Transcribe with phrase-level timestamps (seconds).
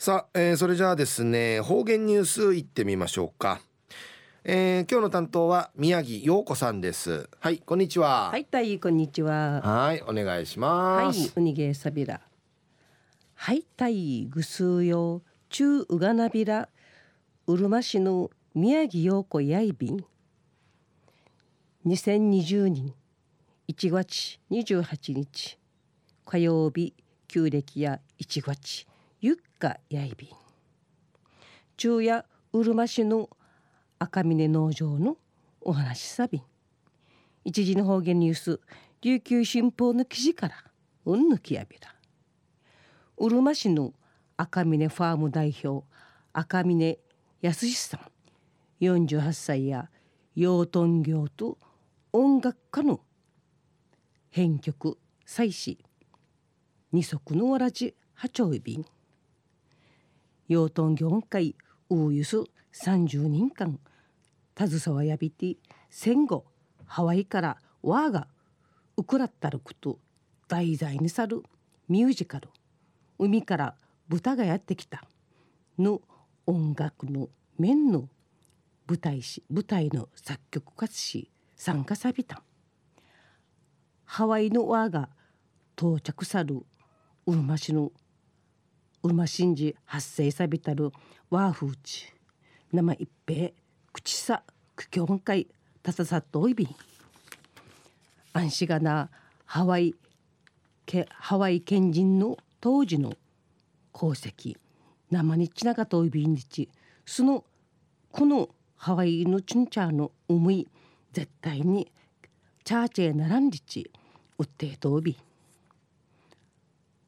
[0.00, 3.60] さあ、えー、それじゃあですね方言ニュースいってみましょうか、
[4.44, 7.28] えー、今日の担当は宮城陽子さんです。
[7.38, 8.30] はいこんにちは。
[8.30, 9.60] はいたいこんにちは。
[9.60, 11.20] はいお願いします。
[11.20, 12.22] はいうにげさびら。
[13.34, 15.20] はいたいぐすうよ。
[15.50, 16.70] 中うがなびら。
[17.46, 20.02] うるま市の宮城陽子やいびん。
[21.84, 22.94] 2020年
[23.68, 25.58] 1月28日
[26.24, 26.94] 火曜日
[27.28, 28.86] 旧暦や1月
[29.22, 30.30] ゆっかやいびん。
[31.76, 33.28] 中夜うるま市の
[33.98, 35.18] 赤峰農場の
[35.60, 36.42] お話さびん。
[37.44, 38.60] 一時の方言ニュース
[39.02, 40.64] 琉球新報の記事から
[41.04, 41.94] うんぬきやびら
[43.18, 43.92] うるま市の
[44.38, 45.86] 赤峰ファーム代表
[46.32, 46.98] 赤峰
[47.42, 48.00] 康さん。
[48.82, 49.90] 48歳や
[50.34, 51.58] 養豚業と
[52.14, 53.00] 音楽家の
[54.30, 55.76] 編曲祭祀
[56.90, 58.86] 二足のわらじ八丁便
[60.50, 61.54] 養豚業界
[61.90, 62.38] ウーユス
[62.72, 63.78] 30年間。
[64.58, 65.56] 携わやびて
[65.90, 66.44] 戦後
[66.86, 68.26] ハワイからワーが
[68.96, 70.00] ウクラッタルクと
[70.48, 71.42] 題材に去る
[71.88, 72.48] ミュージカル。
[73.20, 73.76] 海から
[74.08, 75.04] 豚がやってきた。
[75.78, 76.02] の
[76.48, 78.08] 音楽の面の
[78.88, 82.42] 舞台し舞台の作曲家し参加さびた。
[84.04, 85.10] ハワイのワーが
[85.78, 86.66] 到着さる
[87.26, 87.92] うるま市の
[89.02, 90.92] うるま神事発生さびたる
[91.30, 92.12] ワーフーチ。
[92.70, 93.50] 生一平
[93.92, 94.42] 口さ
[94.76, 95.48] 苦境会
[95.82, 96.76] たささっとおいびん
[98.32, 99.10] 安心がな
[99.46, 99.94] ハワイ
[100.84, 103.14] けハワイ県人の当時の
[103.94, 104.56] 功績。
[105.10, 106.68] 生にちながといびんにち。
[107.06, 107.44] その
[108.12, 110.68] このハワイのチュンチャーの思い
[111.12, 111.90] 絶対に
[112.64, 113.90] チャーチェならんりち。
[114.38, 115.16] うってとび。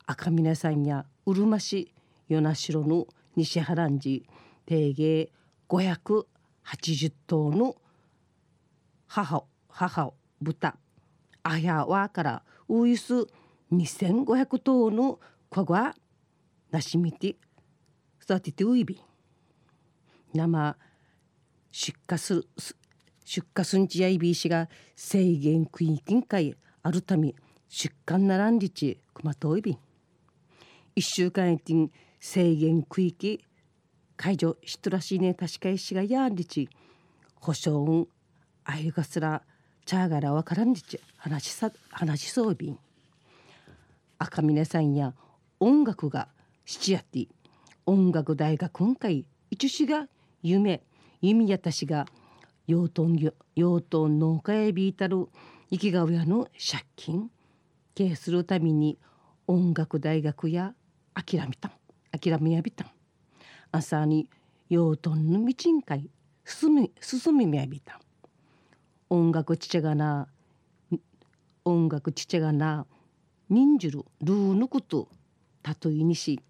[0.07, 1.92] 赤峰さんやうるま市
[2.28, 3.06] 与那城の
[3.37, 4.27] 西原んじ
[4.67, 5.31] 定芸
[5.69, 7.77] 580頭の
[9.06, 10.77] 母母豚
[11.42, 13.27] あやわからウイス
[13.73, 15.19] 2500頭の
[15.51, 15.95] かが
[16.70, 17.36] なしみて
[18.23, 19.01] 育ててういび。
[20.35, 20.77] 生
[21.70, 22.47] 出荷する
[23.24, 27.35] 出荷すんちやいびいしが制限区域会あるため
[27.68, 29.79] 出荷ならんりちくまといび
[30.95, 33.45] 一週間やてん制限区域
[34.17, 36.69] 解除しとらしいね確かいしがやんりち
[37.36, 38.08] 保証
[38.64, 39.42] あゆがすら
[39.85, 42.79] チャーガラわからんりち話しさ話しそうびん。
[44.19, 45.14] 赤峰さんや
[45.58, 46.29] 音楽が
[46.64, 47.27] 七やって
[47.86, 50.07] 音楽大学今回一しが
[50.42, 50.83] 夢。
[51.20, 52.07] 弓やたしが
[52.67, 53.17] 養豚
[53.57, 55.29] 養豚農家へビータル
[55.70, 57.30] 生きが親の借金。
[57.95, 58.98] 経するために
[59.47, 60.74] 音楽大学や
[61.14, 61.73] 諦めたん。
[62.11, 62.90] 諦めやびたん。
[63.70, 64.28] 朝に
[64.68, 66.08] 養豚の道んかい
[66.45, 68.00] 進み進みみやびたん。
[69.11, 70.28] 音楽ちちがな
[71.64, 72.86] 音楽ちちがな
[73.48, 75.08] 忍じるルーのこと
[75.62, 76.40] たとえにし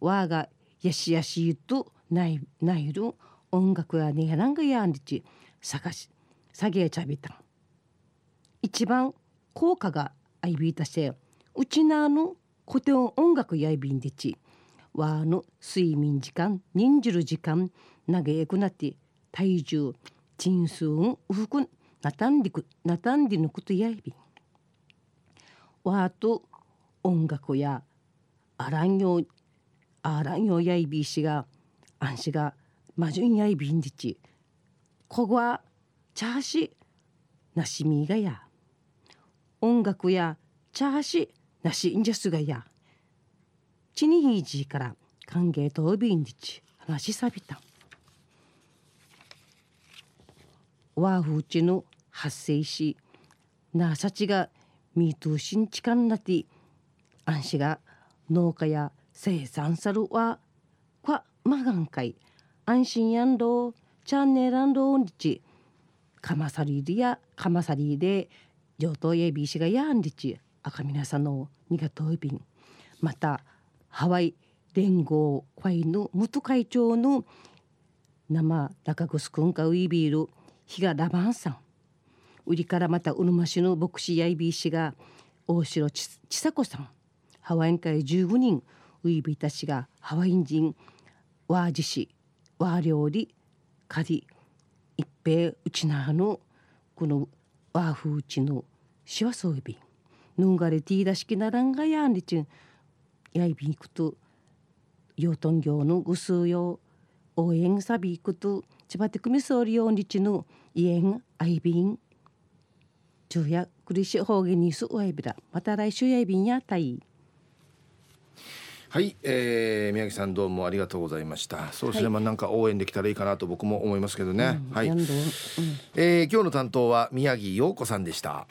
[0.00, 0.48] わが
[0.80, 3.14] やしやしとないないる
[3.52, 5.22] 音楽やねやなんがやんりち
[5.60, 6.08] 探し
[6.52, 7.36] 下げちゃびたん。
[8.62, 9.14] 一番
[9.52, 11.12] 効果があいびいたせ
[11.54, 12.34] うちなの
[12.70, 14.36] 古典音楽やいびんでち
[14.92, 17.70] わの睡眠時間忍じる時間
[18.06, 18.94] 長えくなって
[19.32, 19.94] 体重
[20.36, 21.66] 鎮数うふく
[22.02, 24.14] なたんりくなたんりぬことやいびん。
[25.82, 26.42] わと
[27.02, 27.82] 音楽や
[28.58, 29.26] あらんよう
[30.02, 31.46] あらんようやいびしが
[31.98, 32.52] あんしが
[32.96, 34.18] まじゅんやいびんでち。
[35.08, 35.62] こごは
[36.12, 36.76] チャーシ
[37.54, 38.42] なしみがや。
[39.62, 40.36] 音楽や
[40.74, 42.64] チャーシなしんじゃすがや。
[43.94, 44.96] ちにひいじから
[45.26, 47.60] 歓迎とびんでち話しさびた。
[50.94, 52.96] わふうちの発生し
[53.74, 54.48] なさちが
[54.96, 56.44] みとしんちかんなて
[57.24, 57.78] あんしが
[58.30, 60.38] 農家や生産さるは
[61.02, 62.16] こまがんかい
[62.66, 65.42] 安心やんどチャンネルんどんりち
[66.20, 68.28] かまさりでやかまさりで
[68.78, 70.38] 上等やびしがやんりち。
[70.68, 72.40] 赤皆さんのにがといびん
[73.00, 73.40] また
[73.88, 74.34] ハワイ
[74.74, 77.24] 連合会の元会長の
[78.28, 80.28] 生中ぐくんかウイビール
[80.66, 81.56] 日がラバンさん。
[82.48, 84.94] 売りからまたうるま市の牧師やいびしが
[85.46, 86.88] 大城ちさ子さん
[87.40, 88.62] ハワイン会15人
[89.02, 90.74] ウイビーたちがハワイン人
[91.46, 92.08] ワージ市
[92.58, 93.34] ワー料理
[93.86, 94.26] カリ
[94.96, 96.40] 一平うちなの
[96.94, 97.28] この
[97.74, 98.64] ワーフーチの
[99.04, 99.76] しわそういびん
[100.38, 102.46] ぬんがれティーダ式ならんがやんりちん
[103.32, 104.14] やいびんくと
[105.16, 106.80] 養豚業のぐすうよ
[107.36, 111.98] 応援サビクと千葉テクミソーリオンリチのイエンアイビン
[113.28, 117.02] 昼夜クリシ方言にすおえびらまた来週やいびんやたい。
[118.90, 121.70] はい、えー、宮城さんどうもありがとうございました。
[121.72, 124.98] そうですね、はい、まあなんか応援できたらいいかなと僕も思いますけどね、うん、はい、うん、
[125.94, 128.46] えー、今日の担当は宮城陽子さんでした